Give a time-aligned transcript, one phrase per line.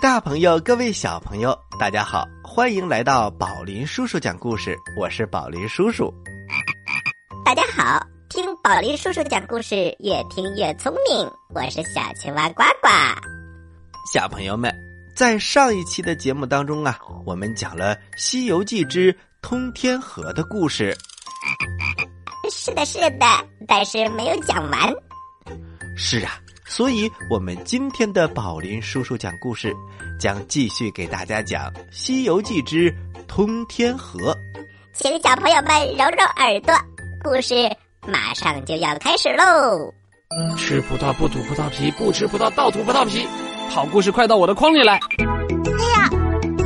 [0.00, 4.76] 大朋友，各位小朋友，大家好，欢迎来到宝林叔叔讲故事。
[4.96, 6.12] 我是宝林叔叔。
[7.44, 11.28] 大家好，听宝林叔叔讲故事，越听越聪明。
[11.52, 12.88] 我是小青蛙呱呱。
[14.12, 14.72] 小朋友们，
[15.16, 20.96] 在上一期的节目当中啊，我们讲了《西游记之通天河》的故事。
[22.52, 23.26] 是的，是的，
[23.66, 24.94] 但是没有讲完。
[25.96, 26.38] 是啊。
[26.68, 29.74] 所以，我们今天的宝林叔叔讲故事，
[30.20, 32.94] 将继续给大家讲《西游记之
[33.26, 34.32] 通天河》。
[34.92, 36.74] 请小朋友们揉揉耳朵，
[37.24, 37.54] 故事
[38.06, 39.92] 马上就要开始喽！
[40.56, 43.26] 吃葡萄不吐葡萄皮，不吃葡萄倒吐葡萄皮。
[43.70, 45.00] 好故事快到我的筐里来！
[45.16, 46.10] 哎呀，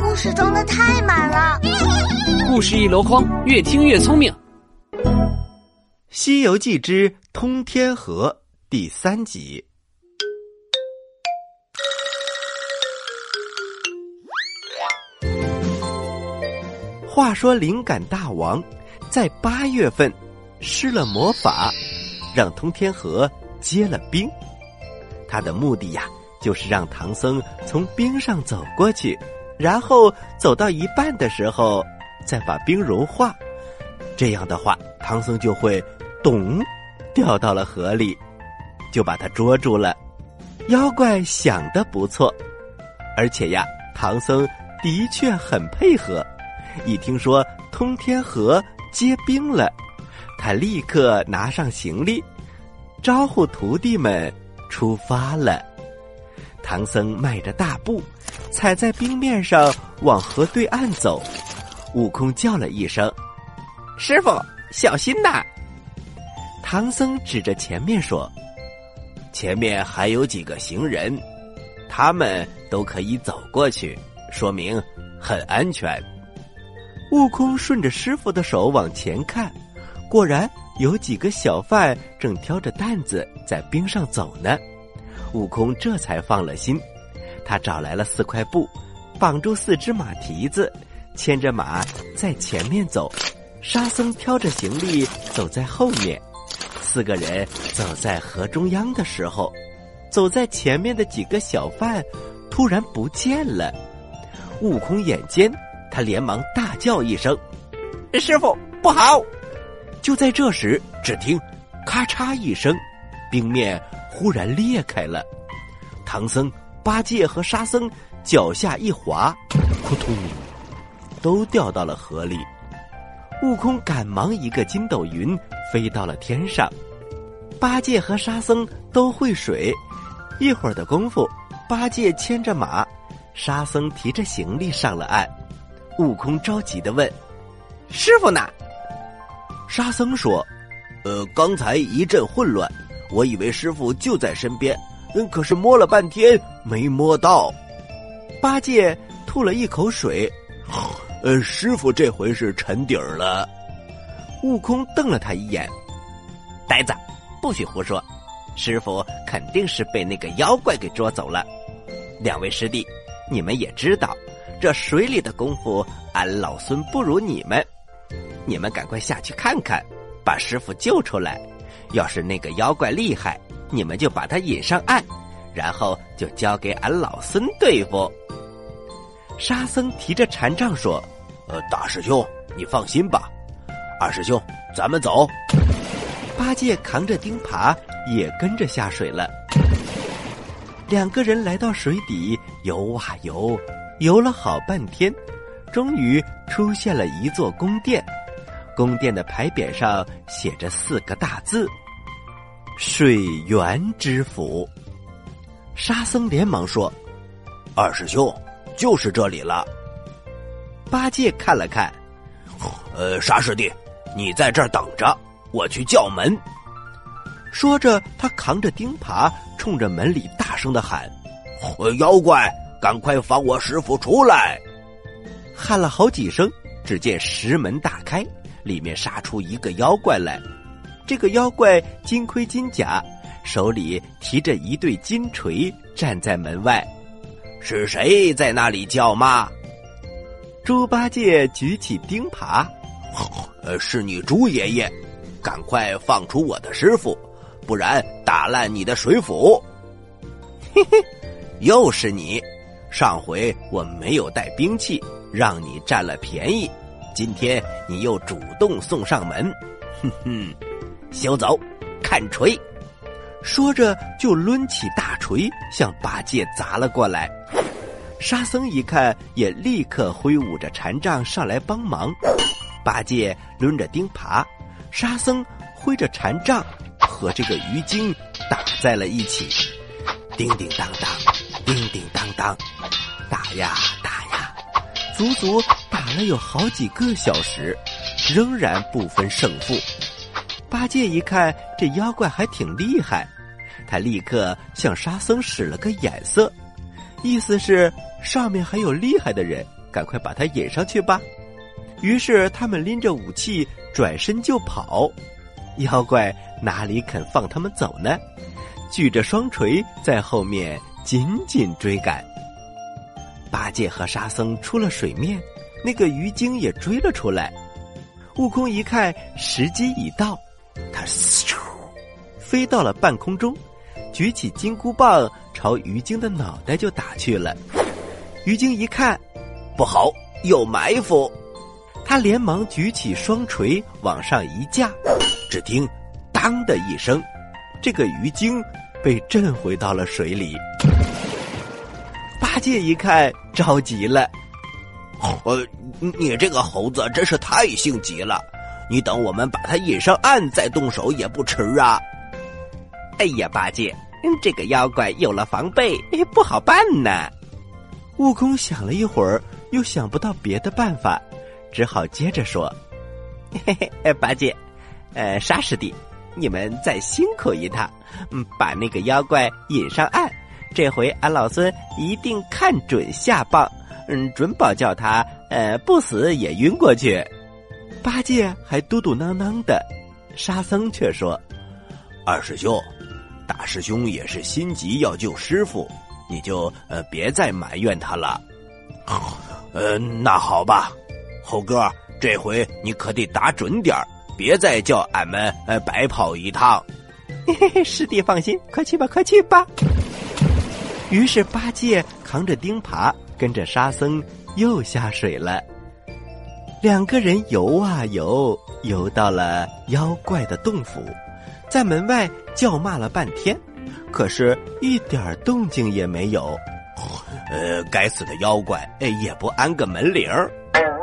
[0.01, 1.59] 故事装的太满了。
[2.49, 4.31] 故事一箩筐，越听越聪明。
[6.09, 8.29] 《西游记之通天河》
[8.69, 9.63] 第三集。
[17.13, 18.59] 话说，灵感大王
[19.07, 20.11] 在八月份
[20.59, 21.71] 施了魔法，
[22.35, 23.29] 让通天河
[23.61, 24.27] 结了冰。
[25.27, 26.05] 他的目的呀，
[26.41, 29.15] 就是让唐僧从冰上走过去，
[29.59, 31.85] 然后走到一半的时候，
[32.25, 33.31] 再把冰融化。
[34.17, 35.79] 这样的话，唐僧就会
[36.23, 36.59] 咚
[37.13, 38.17] 掉到了河里，
[38.91, 39.95] 就把他捉住了。
[40.69, 42.33] 妖怪想的不错，
[43.15, 43.63] 而且呀，
[43.93, 44.47] 唐僧
[44.81, 46.25] 的确很配合。
[46.85, 49.71] 一听说通天河结冰了，
[50.37, 52.23] 他立刻拿上行李，
[53.01, 54.33] 招呼徒弟们
[54.69, 55.63] 出发了。
[56.61, 58.01] 唐僧迈着大步，
[58.51, 61.21] 踩在冰面上往河对岸走。
[61.93, 63.11] 悟空叫了一声
[63.99, 64.31] ：“师傅，
[64.71, 65.43] 小心呐！”
[66.63, 68.31] 唐僧指着前面说
[69.33, 71.15] ：“前面还有几个行人，
[71.89, 73.97] 他们都可以走过去，
[74.31, 74.81] 说明
[75.19, 76.01] 很安全。”
[77.13, 79.53] 悟空顺着师傅的手往前看，
[80.09, 84.57] 果然有几个小贩正挑着担子在冰上走呢。
[85.31, 86.75] 悟空这才放了心，
[87.45, 88.67] 他找来了四块布，
[89.19, 90.73] 绑住四只马蹄子，
[91.15, 91.85] 牵着马
[92.17, 93.11] 在前面走，
[93.61, 96.19] 沙僧挑着行李走在后面。
[96.81, 99.53] 四个人走在河中央的时候，
[100.09, 102.03] 走在前面的几个小贩
[102.49, 103.71] 突然不见了。
[104.61, 105.53] 悟空眼尖。
[105.93, 107.37] 他连忙大叫一声
[108.19, 109.21] ：“师傅，不好！”
[110.01, 111.39] 就在这时，只听
[111.85, 112.75] “咔嚓”一声，
[113.29, 115.23] 冰面忽然裂开了。
[116.03, 116.51] 唐僧、
[116.83, 117.87] 八戒和沙僧
[118.23, 119.31] 脚下一滑，
[119.83, 120.15] 扑通，
[121.21, 122.39] 都掉到了河里。
[123.43, 125.37] 悟空赶忙一个筋斗云
[125.71, 126.67] 飞到了天上。
[127.59, 129.71] 八戒和沙僧都会水，
[130.39, 131.29] 一会儿的功夫，
[131.69, 132.83] 八戒牵着马，
[133.35, 135.29] 沙僧提着行李上了岸。
[135.99, 137.11] 悟空着急的问
[137.89, 138.41] ：“师傅呢？”
[139.69, 140.45] 沙僧说
[141.03, 142.71] ：“呃，刚才一阵混乱，
[143.11, 144.77] 我以为师傅就在身边，
[145.15, 147.51] 嗯，可是摸了半天没摸到。”
[148.41, 150.31] 八戒吐了一口水
[151.23, 153.47] ：“呃，师傅这回是沉底儿了。”
[154.43, 155.67] 悟空瞪了他一眼
[156.67, 156.93] ：“呆子，
[157.41, 158.03] 不许胡说！
[158.55, 161.43] 师傅肯定是被那个妖怪给捉走了。
[162.19, 162.85] 两位师弟，
[163.31, 164.15] 你们也知道。”
[164.63, 167.61] 这水里的功夫，俺老孙不如你们。
[168.45, 169.83] 你们赶快下去看看，
[170.23, 171.37] 把师傅救出来。
[171.91, 173.37] 要是那个妖怪厉害，
[173.69, 175.03] 你们就把他引上岸，
[175.53, 178.09] 然后就交给俺老孙对付。
[179.37, 181.03] 沙僧提着禅杖说
[181.49, 182.25] ：“呃，大师兄，
[182.55, 183.29] 你放心吧。
[183.99, 184.41] 二师兄，
[184.73, 185.27] 咱们走。”
[186.39, 187.75] 八戒扛着钉耙
[188.15, 189.29] 也跟着下水了。
[190.87, 193.59] 两个人来到水底，游啊游。
[193.99, 195.13] 游了好半天，
[195.71, 198.03] 终于出现了一座宫殿。
[198.75, 201.67] 宫殿的牌匾上写着四个大字
[202.77, 204.67] ：“水源之府。”
[205.75, 206.91] 沙僧连忙说
[207.75, 208.33] ：“二师兄，
[208.75, 209.65] 就是这里了。”
[210.89, 211.93] 八戒看了看，
[212.95, 213.71] 呃，沙师弟，
[214.17, 215.15] 你在这儿等着，
[215.51, 216.35] 我去叫门。
[217.51, 221.07] 说着，他扛着钉耙，冲着门里大声的喊
[221.99, 222.51] ：“妖怪！”
[222.83, 224.59] 赶快放我师傅出来！
[225.55, 226.51] 喊了好几声，
[226.83, 228.21] 只见石门大开，
[228.61, 230.37] 里面杀出一个妖怪来。
[231.07, 233.01] 这个妖怪金盔金甲，
[233.45, 236.85] 手里提着一对金锤，站在门外。
[237.61, 239.47] 是谁在那里叫骂？
[240.65, 242.67] 猪八戒举起钉耙，
[243.61, 244.91] 呃，是你猪爷爷，
[245.41, 247.17] 赶快放出我的师傅，
[247.65, 249.63] 不然打烂你的水府！
[250.75, 250.97] 嘿嘿，
[251.61, 252.43] 又是你！
[252.93, 255.03] 上回我没有带兵器，
[255.33, 256.69] 让你占了便宜，
[257.15, 259.51] 今天你又主动送上门，
[259.99, 260.55] 哼哼，
[261.11, 261.59] 休走，
[262.03, 262.55] 看锤！”
[263.41, 267.27] 说着就抡起大锤向八戒砸了过来。
[268.19, 272.13] 沙僧一看，也立刻挥舞着禅杖上来帮忙。
[272.85, 274.45] 八戒抡着钉耙，
[274.91, 275.43] 沙僧
[275.73, 276.63] 挥着禅杖，
[276.99, 278.13] 和这个鱼精
[278.51, 279.49] 打在了一起。
[280.37, 281.32] 叮叮当当，
[281.65, 282.55] 叮叮当当，
[283.29, 284.53] 打呀打呀，
[285.15, 287.77] 足足打了有好几个小时，
[288.33, 289.73] 仍然不分胜负。
[290.69, 293.27] 八戒一看这妖怪还挺厉害，
[293.87, 296.51] 他立刻向沙僧使了个眼色，
[297.21, 297.91] 意思是
[298.23, 301.19] 上面还有厉害的人，赶快把他引上去吧。
[302.01, 305.09] 于是他们拎着武器转身就跑，
[305.77, 308.17] 妖怪哪里肯放他们走呢？
[308.91, 312.23] 举着双锤在后面紧紧追赶。
[313.51, 315.39] 八戒和沙僧出了水面，
[315.83, 317.53] 那个鱼精也追了出来。
[318.37, 320.39] 悟空一看时机已到，
[320.91, 321.55] 他嗖
[322.39, 323.55] 飞到了半空中，
[324.11, 327.55] 举起金箍棒朝鱼精的脑袋就打去了。
[328.45, 329.19] 鱼精一看，
[329.77, 330.11] 不好，
[330.43, 331.31] 有埋伏，
[332.03, 334.91] 他连忙举起双锤往上一架，
[335.49, 335.87] 只听
[336.33, 337.21] “当”的一声，
[337.81, 338.63] 这个鱼精。
[339.03, 340.55] 被震回到了水里，
[342.53, 344.29] 八戒一看着急了
[345.43, 345.65] ：“呃，
[345.99, 348.39] 你这个猴子真是太性急了！
[348.87, 351.99] 你等我们把他引上岸再动手也不迟啊！”
[353.17, 353.91] 哎呀，八戒，
[354.39, 355.97] 这个妖怪有了防备，
[356.31, 357.27] 不好办呢。
[358.17, 359.41] 悟空想了一会儿，
[359.71, 361.19] 又想不到别的办法，
[361.71, 362.71] 只好接着说
[363.65, 364.55] ：“嘿嘿，八戒，
[365.15, 365.91] 呃，沙师弟。”
[366.37, 367.91] 你们再辛苦一趟，
[368.29, 370.31] 嗯，把那个妖怪引上岸。
[370.73, 373.69] 这回俺老孙一定看准下棒，
[374.07, 377.23] 嗯，准保叫他呃不死也晕过去。
[378.01, 379.81] 八戒还嘟嘟囔囔的，
[380.35, 381.39] 沙僧却说
[382.25, 382.77] ：“二师兄，
[383.47, 385.89] 大师兄也是心急要救师傅，
[386.29, 388.41] 你就呃别再埋怨他了。
[389.73, 390.91] ”呃，那好吧，
[391.43, 391.89] 猴哥，
[392.19, 394.05] 这回你可得打准点儿。
[394.35, 396.83] 别再叫俺们呃白跑一趟，
[397.45, 399.65] 嘿嘿，师弟放心，快去吧，快去吧。
[401.13, 404.21] 于是八戒扛着钉耙，跟着沙僧
[404.55, 405.61] 又下水了。
[406.81, 411.05] 两个人游啊游，游到了妖怪的洞府，
[411.69, 413.55] 在门外叫骂了半天，
[414.11, 416.57] 可是一点动静也没有。
[417.51, 418.83] 呃，该死的妖怪，
[419.21, 420.27] 也不安个门铃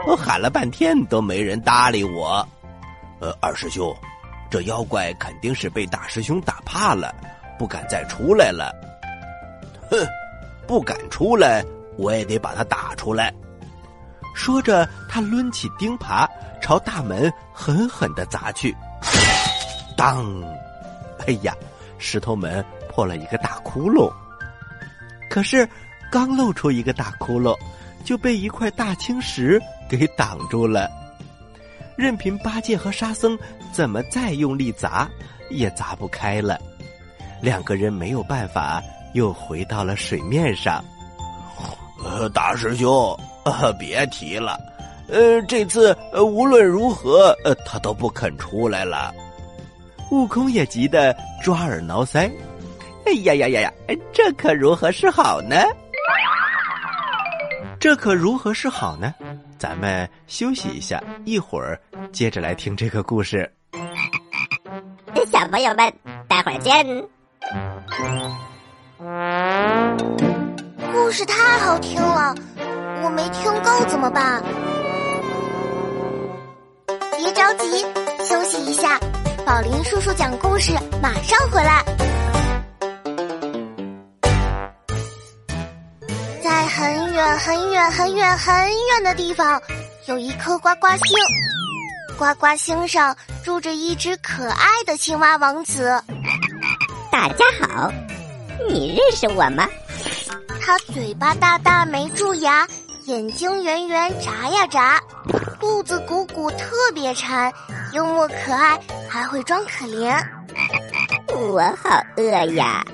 [0.09, 2.45] 我 喊了半天都没人搭理我。
[3.21, 3.95] 呃，二师兄，
[4.51, 7.15] 这妖怪肯定是被大师兄打怕了，
[7.57, 8.75] 不敢再出来了。
[9.91, 10.07] 哼，
[10.67, 11.65] 不敢出来，
[11.97, 13.35] 我也得把他打出来。
[14.35, 16.29] 说着，他抡起钉耙
[16.63, 18.75] 朝大门狠狠的砸去。
[19.97, 20.25] 当！
[21.27, 21.55] 哎呀，
[21.99, 24.11] 石头门破了一个大窟窿。
[25.29, 25.69] 可是，
[26.11, 27.55] 刚露出一个大窟窿，
[28.05, 30.89] 就被一块大青石给挡住了。
[31.97, 33.39] 任凭八戒和沙僧
[33.73, 35.07] 怎么再用力砸，
[35.51, 36.59] 也砸不开了。
[37.43, 38.83] 两个人没有办法，
[39.15, 40.85] 又回到了水面上。
[42.03, 44.59] 呃，大师兄，呃， 别提了，
[45.09, 49.13] 呃，这次无论如何，呃，他都不肯出来了。
[50.11, 52.31] 悟空也急得抓耳挠腮。
[53.07, 53.73] 哎呀呀呀呀，
[54.13, 55.57] 这可如何是好呢？
[57.79, 59.15] 这可如何是好呢？
[59.59, 61.79] 咱们休息一下，一会儿
[62.13, 63.51] 接着来听这个故事。
[65.31, 65.93] 小朋友们，
[66.27, 66.87] 待会儿见。
[70.93, 72.35] 故事太好听了，
[73.03, 74.43] 我没听够怎么办？
[77.17, 77.87] 别着急，
[78.23, 79.01] 休息一下。
[79.47, 81.83] 宝林叔叔讲故事，马上回来。
[86.43, 89.63] 在很远很远很远很远的地方，
[90.09, 91.17] 有一颗呱呱星。
[92.19, 95.99] 呱呱星上住着一只可爱的青蛙王子。
[97.11, 97.91] 大家好，
[98.69, 99.69] 你认识我吗？
[100.61, 102.67] 他嘴巴大大没蛀牙，
[103.07, 105.01] 眼睛圆圆眨呀眨，
[105.59, 107.53] 肚子鼓鼓特别馋，
[107.93, 110.17] 幽默可爱，还会装可怜。
[111.29, 112.25] 我好饿
[112.55, 112.85] 呀！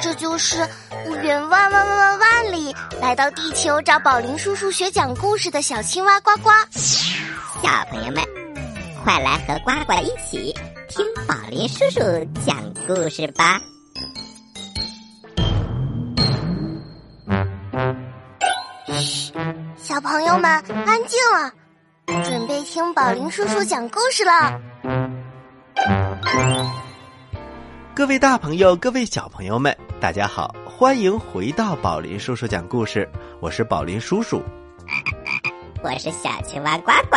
[0.00, 0.56] 这就是
[1.22, 6.50] 远万万万万万里来到地球找宝林叔叔学讲故事的小青蛙呱呱。
[6.72, 8.22] 小朋友们，
[9.04, 10.54] 快来和呱呱一起
[10.88, 12.00] 听宝林叔叔
[12.46, 13.60] 讲故事吧！
[20.02, 20.50] 朋友们，
[20.84, 21.52] 安静了，
[22.24, 24.60] 准备听宝林叔叔讲故事了。
[27.94, 33.08] 各位大朋友，各位小朋友们，大家好，欢迎回到宝林叔叔讲故事。
[33.40, 34.42] 我是宝林叔叔，
[35.84, 37.16] 我是小青蛙呱呱。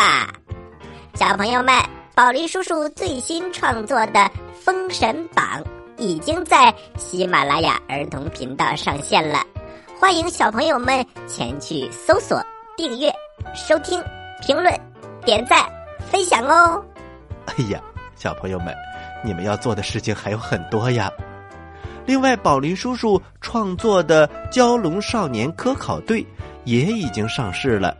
[1.16, 1.74] 小朋友们，
[2.14, 4.20] 宝林叔叔最新创作的
[4.54, 5.44] 《封神榜》
[5.98, 9.44] 已经在喜马拉雅儿童频道上线了，
[10.00, 12.40] 欢迎小朋友们前去搜索、
[12.78, 13.14] 订阅、
[13.54, 14.04] 收听、
[14.42, 14.74] 评论、
[15.24, 15.66] 点赞、
[16.12, 16.84] 分享哦。
[17.46, 17.82] 哎呀，
[18.16, 18.76] 小朋友们。
[19.24, 21.12] 你们要做的事情还有很多呀。
[22.06, 26.22] 另外，宝林叔叔创作的《蛟龙少年科考队》
[26.64, 27.98] 也已经上市了，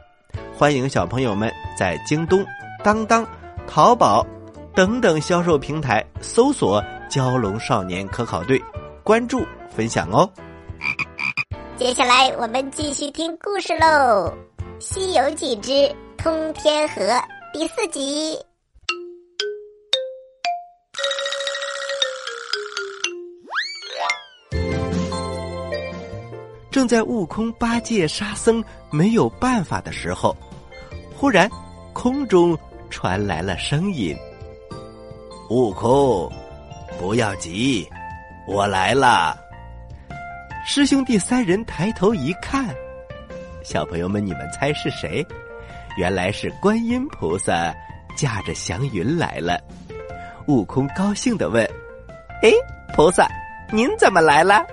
[0.56, 2.46] 欢迎小朋友们在京东、
[2.84, 3.26] 当当、
[3.66, 4.24] 淘宝
[4.76, 6.80] 等等销售平台搜索
[7.10, 8.60] 《蛟龙少年科考队》，
[9.04, 9.44] 关注
[9.76, 10.30] 分享哦。
[11.76, 14.32] 接下来我们继续听故事喽，
[14.80, 15.72] 《西游记之
[16.18, 17.02] 通天河》
[17.54, 18.38] 第四集。
[26.70, 30.36] 正在悟空、八戒、沙僧没有办法的时候，
[31.16, 31.50] 忽然
[31.94, 32.58] 空中
[32.90, 34.14] 传来了声音
[35.50, 36.30] ：“悟空，
[37.00, 37.88] 不要急，
[38.46, 39.38] 我来了。”
[40.68, 42.76] 师兄弟三人抬头一看，
[43.66, 45.26] 小朋友们，你们猜是谁？
[45.98, 47.74] 原来是观音菩萨
[48.16, 49.60] 驾着祥云来了。
[50.48, 51.68] 悟空高兴的问
[52.44, 52.52] ：“哎，
[52.94, 53.28] 菩萨，
[53.74, 54.64] 您怎么来了？”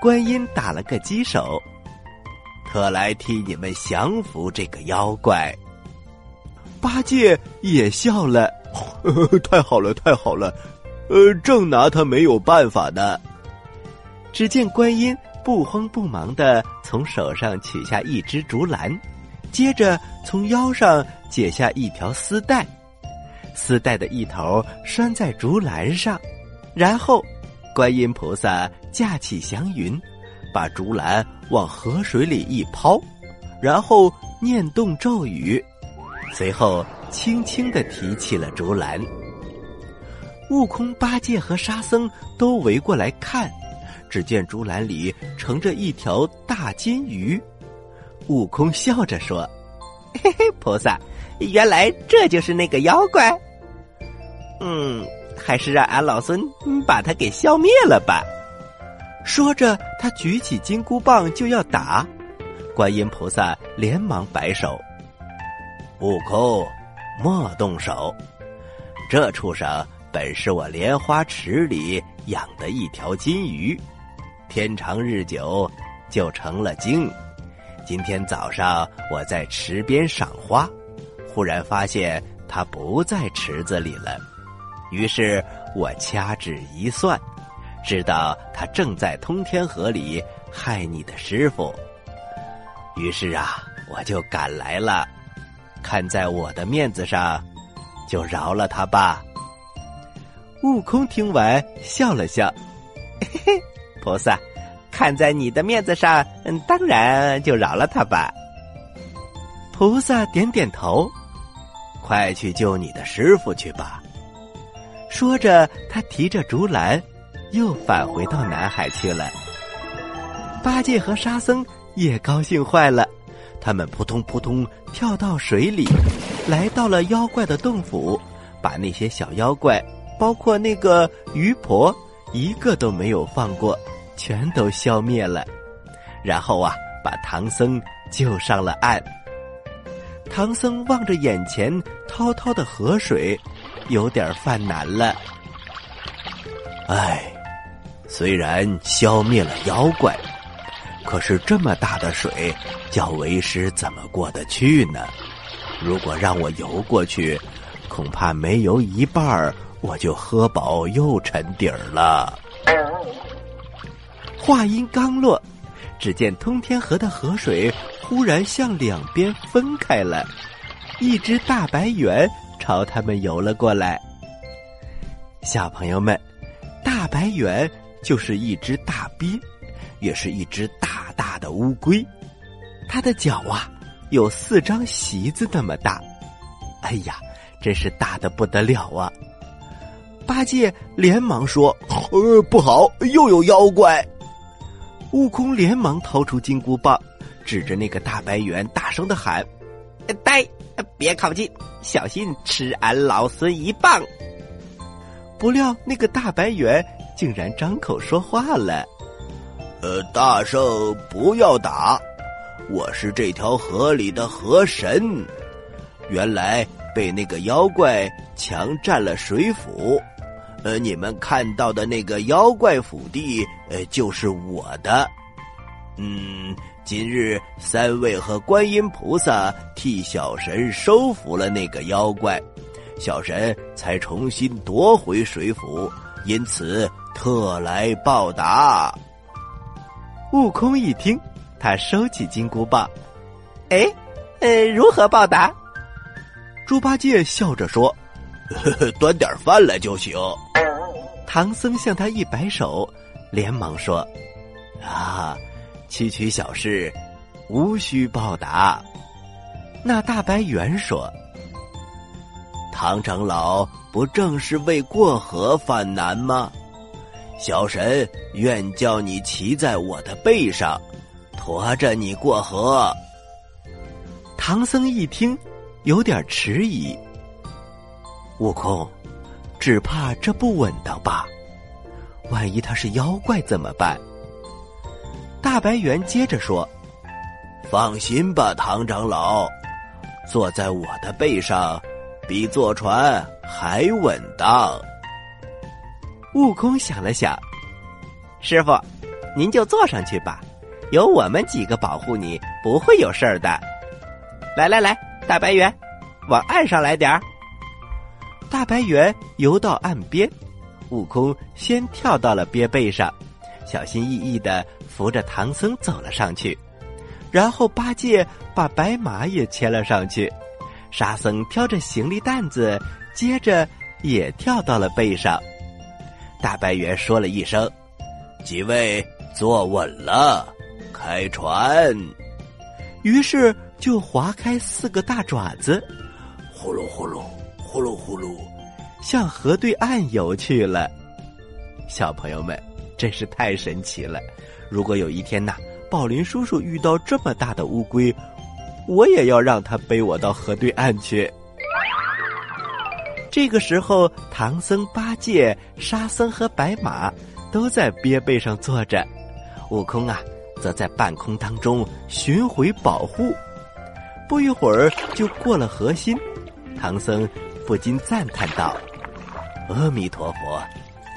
[0.00, 1.60] 观音打了个鸡手，
[2.70, 5.52] 特来替你们降服这个妖怪。
[6.80, 8.48] 八戒也笑了，
[9.50, 10.54] 太好了，太好了，
[11.08, 13.18] 呃，正拿他没有办法呢。
[14.32, 18.90] 只见观音不慌不忙的从手上取下一只竹篮，
[19.50, 22.66] 接着从腰上解下一条丝带，
[23.54, 26.20] 丝带的一头拴在竹篮上，
[26.74, 27.22] 然后。
[27.74, 29.98] 观音菩萨驾起祥云，
[30.52, 33.00] 把竹篮往河水里一抛，
[33.62, 35.64] 然后念动咒语，
[36.34, 39.00] 随后轻轻的提起了竹篮。
[40.50, 42.06] 悟空、八戒和沙僧
[42.38, 43.50] 都围过来看，
[44.12, 47.40] 只见竹篮里盛着一条大金鱼。
[48.28, 49.48] 悟空笑着说
[50.22, 50.98] ：“嘿嘿，菩萨，
[51.40, 53.32] 原来这就是那个妖怪。”
[54.60, 55.02] 嗯。
[55.44, 56.40] 还是让俺老孙
[56.86, 58.22] 把他给消灭了吧！
[59.24, 62.06] 说着，他举起金箍棒就要打，
[62.76, 64.78] 观音菩萨连忙摆手
[66.00, 66.64] ：“悟空，
[67.24, 68.14] 莫动手！
[69.10, 69.66] 这畜生
[70.12, 73.76] 本是我莲花池里养的一条金鱼，
[74.52, 75.70] 天长日久
[76.10, 77.10] 就成了精。
[77.86, 80.68] 今天早上我在池边赏花，
[81.26, 84.18] 忽然发现它不在池子里了。”
[84.92, 85.42] 于是
[85.74, 87.18] 我掐指一算，
[87.82, 91.74] 知道他正在通天河里害你的师傅。
[92.96, 95.08] 于是啊，我就赶来了，
[95.82, 97.42] 看在我的面子上，
[98.06, 99.24] 就饶了他吧。
[100.62, 102.52] 悟空听完笑了笑，
[103.22, 103.62] 嘿嘿，
[104.02, 104.38] 菩萨，
[104.90, 108.30] 看在你的面子上，嗯，当然就饶了他吧。
[109.72, 111.08] 菩萨点点头，
[112.02, 114.02] 快去救你的师傅去吧。
[115.08, 117.00] 说着，他提着竹篮，
[117.52, 119.30] 又返回到南海去了。
[120.62, 123.06] 八戒和沙僧也高兴坏了，
[123.60, 125.86] 他们扑通扑通跳到水里，
[126.48, 128.20] 来到了妖怪的洞府，
[128.62, 129.82] 把那些小妖怪，
[130.18, 131.94] 包括那个鱼婆，
[132.32, 133.78] 一个都没有放过，
[134.16, 135.44] 全都消灭了。
[136.22, 139.02] 然后啊，把唐僧救上了岸。
[140.30, 141.72] 唐僧望着眼前
[142.08, 143.38] 滔滔的河水。
[143.88, 145.14] 有点犯难了，
[146.86, 147.20] 唉，
[148.06, 150.16] 虽然消灭了妖怪，
[151.04, 152.54] 可是这么大的水，
[152.92, 155.00] 叫为师怎么过得去呢？
[155.82, 157.38] 如果让我游过去，
[157.88, 162.38] 恐怕没游一半儿，我就喝饱又沉底儿了。
[164.44, 165.40] 话音刚落，
[166.00, 167.72] 只见通天河的河水
[168.02, 170.26] 忽然向两边分开了，
[170.98, 172.28] 一只大白猿。
[172.58, 174.00] 朝他们游了过来。
[175.42, 176.20] 小朋友们，
[176.84, 177.70] 大白猿
[178.02, 179.40] 就是一只大鳖，
[180.00, 182.04] 也是一只大大的乌龟。
[182.88, 183.70] 它的脚啊，
[184.10, 186.00] 有四张席子那么大。
[186.82, 187.14] 哎呀，
[187.60, 189.12] 真是大的不得了啊！
[190.26, 191.76] 八戒连忙说
[192.10, 194.04] ：“呃，不好，又有妖怪！”
[195.12, 196.98] 悟空连忙掏出金箍棒，
[197.44, 199.44] 指着那个大白猿，大声的喊
[200.24, 200.46] ：“呆，
[200.96, 201.50] 别靠近，
[201.82, 204.02] 小心吃俺老孙一棒！”
[205.38, 206.82] 不料那个大白猿
[207.16, 208.86] 竟然张口说话了
[209.82, 212.00] ：“呃，大圣不要打，
[212.70, 215.02] 我是这条河里的河神，
[216.08, 220.00] 原来被那个妖怪强占了水府。”
[220.64, 225.08] 呃，你们看到的那个妖怪府地，呃，就是我的。
[225.96, 226.54] 嗯，
[226.84, 232.40] 今日三位和观音菩萨替小神收服了那个妖怪，
[232.98, 235.90] 小神才重新夺回水府，
[236.24, 238.96] 因此特来报答。
[240.32, 241.18] 悟空一听，
[241.58, 242.88] 他收起金箍棒，
[243.68, 243.86] 哎，
[244.40, 245.52] 呃，如何报答？
[246.66, 247.94] 猪八戒笑着说。
[249.00, 250.16] 端点饭来就行。
[251.26, 252.88] 唐僧向他一摆手，
[253.30, 254.06] 连忙说
[254.84, 255.36] ：“啊，
[255.88, 256.92] 区区小事，
[257.48, 258.82] 无需报答。”
[259.84, 261.10] 那大白猿说
[262.72, 266.52] ：“唐长老不正是为过河犯难吗？
[267.38, 270.80] 小神愿叫你骑在我的背上，
[271.36, 272.92] 驮着你过河。”
[274.38, 275.36] 唐僧一听，
[275.84, 276.96] 有点迟疑。
[278.42, 278.90] 悟空，
[279.60, 281.24] 只怕这不稳当吧？
[282.28, 283.96] 万一他是妖怪怎么办？
[285.40, 286.68] 大白猿接着说
[287.70, 289.48] ：“放心吧，唐长老，
[290.28, 291.80] 坐在我的背上，
[292.26, 294.76] 比坐船还稳当。”
[296.34, 297.38] 悟空想了想
[298.42, 298.76] ：“师傅，
[299.36, 300.40] 您就坐上去吧，
[300.90, 303.56] 有我们几个保护你，不会有事儿的。
[304.56, 305.72] 来来来，大白猿，
[306.28, 307.22] 往岸上来点儿。”
[308.52, 310.30] 大白猿游到岸边，
[310.90, 313.10] 悟空先跳到了鳖背上，
[313.66, 316.56] 小心翼翼的扶着唐僧走了上去。
[317.30, 320.30] 然后八戒把白马也牵了上去，
[320.90, 322.78] 沙僧挑着行李担子，
[323.14, 323.66] 接着
[324.02, 325.40] 也跳到了背上。
[326.42, 327.68] 大白猿说了一声
[328.44, 329.02] ：“几位
[329.34, 330.46] 坐稳了，
[330.92, 331.96] 开船。”
[333.02, 335.82] 于是就划开四个大爪子，
[336.54, 337.22] 呼噜呼噜。
[337.72, 338.36] 呼噜呼噜，
[339.00, 340.90] 向河对岸游去了。
[341.88, 342.62] 小朋友们，
[342.98, 344.20] 真是太神奇了！
[344.68, 345.56] 如果有一天呐，
[345.90, 348.14] 宝林叔叔遇到这么大的乌龟，
[348.86, 351.32] 我也要让他背我到河对岸去。
[353.30, 357.10] 这个时候，唐僧、八戒、沙僧和白马
[357.50, 359.02] 都在鳖背上坐着，
[359.70, 360.20] 悟空啊，
[360.60, 363.32] 则在半空当中巡回保护。
[364.28, 366.14] 不一会儿就过了河心，
[366.78, 367.26] 唐僧。
[367.66, 368.76] 不禁赞叹道
[369.68, 370.62] ：“阿弥陀佛，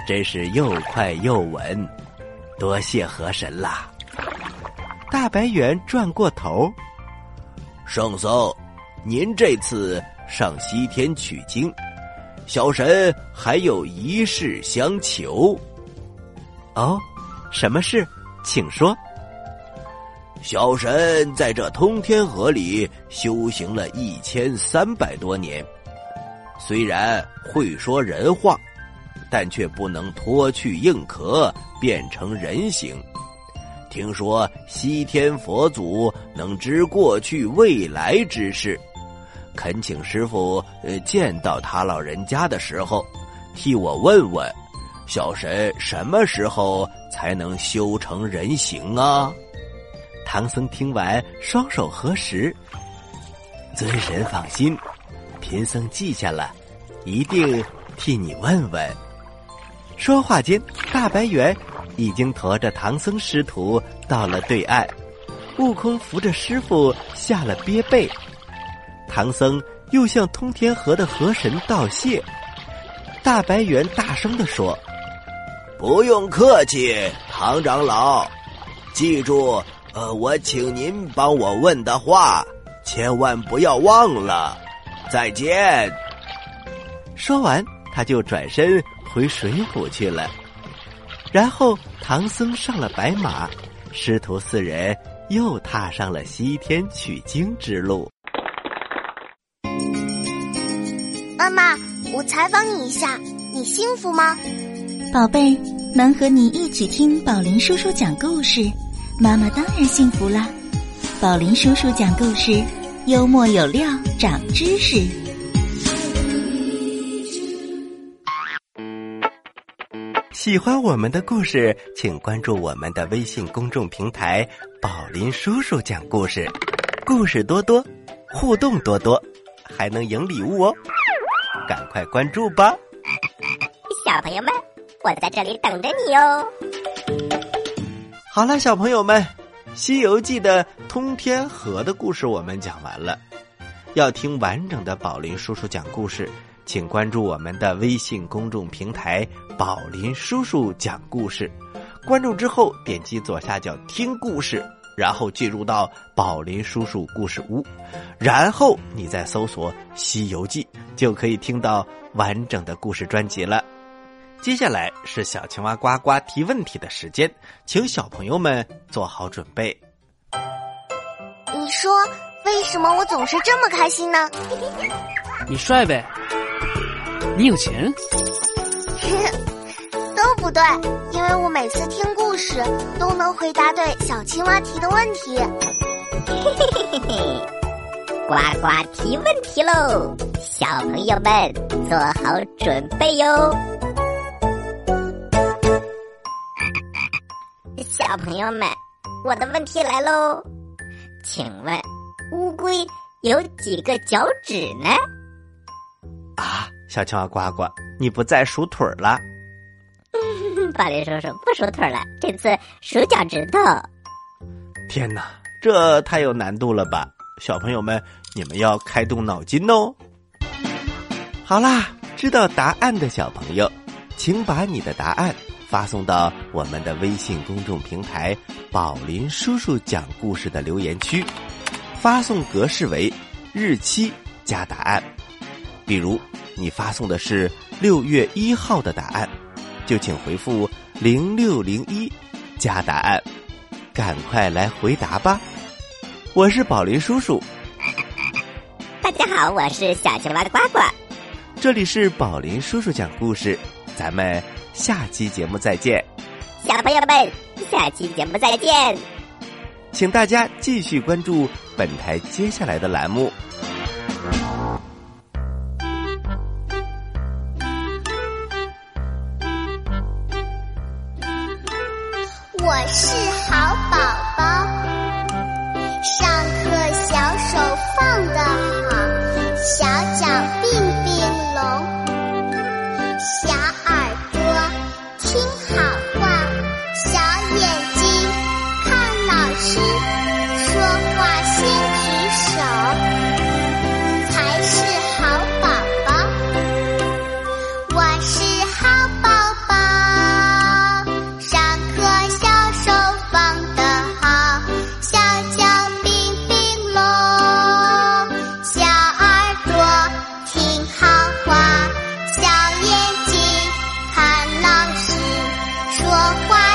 [0.08, 1.88] 真是又快又稳，
[2.60, 3.90] 多谢河神啦！”
[5.12, 6.72] 大白猿转过头
[7.86, 8.54] ：“圣僧，
[9.04, 11.74] 您这次上西天取经，
[12.46, 15.60] 小神还有一事相求。
[16.76, 17.00] ”“哦，
[17.52, 18.06] 什么事？
[18.44, 18.96] 请说。
[20.42, 25.66] ”“小神在这通天河里修行了一千三百多年。”
[26.58, 28.58] 虽然会说人话，
[29.30, 33.02] 但却不能脱去硬壳变成人形。
[33.90, 38.80] 听说西天佛祖能知过去未来之事，
[39.56, 43.06] 恳请师傅呃见到他老人家的时候，
[43.56, 44.52] 替我问问，
[45.08, 49.32] 小神什么时候才能修成人形啊？
[50.26, 52.54] 唐僧听完，双手合十，
[53.76, 54.78] 尊神放心。
[55.48, 56.52] 贫僧记下了，
[57.06, 57.64] 一定
[57.96, 58.92] 替你问问。
[59.96, 60.60] 说话间，
[60.92, 61.56] 大白猿
[61.98, 64.88] 已经驮着唐僧师徒到了对岸，
[65.60, 68.10] 悟空扶着师傅下了鳖背，
[69.08, 72.22] 唐僧又向通天河的河神道谢。
[73.22, 74.78] 大白猿大声的说
[75.78, 76.96] ：“不用客气，
[77.32, 78.28] 唐长老，
[78.94, 82.44] 记住，呃，我请您帮我问的话，
[82.84, 84.58] 千万不要忘了。”
[85.16, 85.90] 再见。
[87.16, 90.30] 说完，他就转身回水府去了。
[91.32, 93.50] 然后，唐僧上了白马，
[93.94, 94.94] 师徒四人
[95.30, 98.12] 又踏上了西天取经之路。
[101.38, 101.78] 妈妈，
[102.14, 103.18] 我采访你一下，
[103.54, 104.38] 你幸福吗？
[105.14, 105.58] 宝贝，
[105.96, 108.70] 能和你一起听宝林叔叔讲故事，
[109.18, 110.46] 妈妈当然幸福啦。
[111.22, 112.62] 宝林叔叔讲故事。
[113.08, 113.88] 幽默有料，
[114.18, 114.98] 长知识。
[120.32, 124.48] 喜欢我们的故事，请关注我们的微信公众平台
[124.82, 126.50] “宝林叔叔讲故事”，
[127.06, 127.86] 故事多多，
[128.32, 129.24] 互动多多，
[129.64, 130.74] 还能赢礼物哦！
[131.70, 132.76] 赶快关注吧！
[134.04, 134.52] 小朋友们，
[135.04, 136.44] 我在这里等着你哦。
[138.34, 139.22] 好了，小朋友们，
[139.76, 143.20] 《西游记》的通天河的故事我们讲完了。
[143.96, 146.30] 要听完整的宝林叔叔讲故事，
[146.66, 149.28] 请关注我们的微信公众平台
[149.60, 151.52] “宝林叔叔讲故事”。
[152.08, 157.62] 关注之后，点击左下角听故事，然后进入到宝林叔叔故事屋，
[158.18, 160.64] 然后你再搜索《西游记》，
[160.96, 163.62] 就可以听到完整的故事专辑了。
[164.42, 167.30] 接下来是小青蛙呱呱提问题的时间，
[167.66, 169.78] 请小朋友们做好准备。
[171.66, 171.92] 你说。
[172.46, 174.30] 为什么我总是这么开心呢？
[175.50, 176.06] 你帅呗，
[177.36, 177.92] 你有钱，
[180.16, 180.62] 都不对，
[181.12, 182.64] 因为我每次听故事
[183.00, 185.36] 都能回答对小青蛙提的问题。
[186.28, 187.18] 嘿嘿嘿嘿嘿，
[188.28, 191.52] 呱呱提问题喽，小朋友们
[191.90, 193.26] 做好准备哟。
[197.90, 198.68] 小朋友们，
[199.26, 200.44] 我的问题来喽，
[201.26, 201.78] 请问。
[202.32, 202.86] 乌龟
[203.22, 204.90] 有几个脚趾呢？
[206.38, 207.68] 啊，小青蛙呱呱，
[208.00, 209.20] 你不再数腿儿了。
[210.78, 213.60] 巴林叔叔不数腿了，这次数脚趾头。
[214.90, 215.26] 天哪，
[215.62, 217.08] 这太有难度了吧！
[217.42, 218.02] 小朋友们，
[218.34, 219.94] 你们要开动脑筋哦。
[221.44, 223.72] 好啦，知道答案的小朋友，
[224.18, 225.34] 请把你的答案
[225.76, 228.34] 发送到我们的微信公众平台
[228.72, 231.22] “宝林叔叔讲故事”的留言区。
[232.00, 233.12] 发送格式为
[233.52, 234.10] 日期
[234.46, 235.04] 加答案，
[235.86, 236.18] 比如
[236.56, 239.28] 你发送的是六月一号的答案，
[239.86, 242.10] 就请回复零六零一
[242.58, 243.22] 加答案，
[243.94, 245.42] 赶快来回答吧！
[246.34, 247.44] 我是宝林叔叔，
[249.02, 250.80] 大家好，我是小青蛙的呱呱，
[251.60, 253.60] 这里是宝林叔叔讲故事，
[253.98, 254.42] 咱们
[254.76, 256.04] 下期节目再见，
[256.68, 257.32] 小朋友们，
[257.72, 258.98] 下期节目再见。
[259.94, 263.32] 请大家继续关注本台接下来的栏目。
[272.60, 273.16] 我是
[273.50, 274.25] 好宝。
[316.48, 316.75] 花。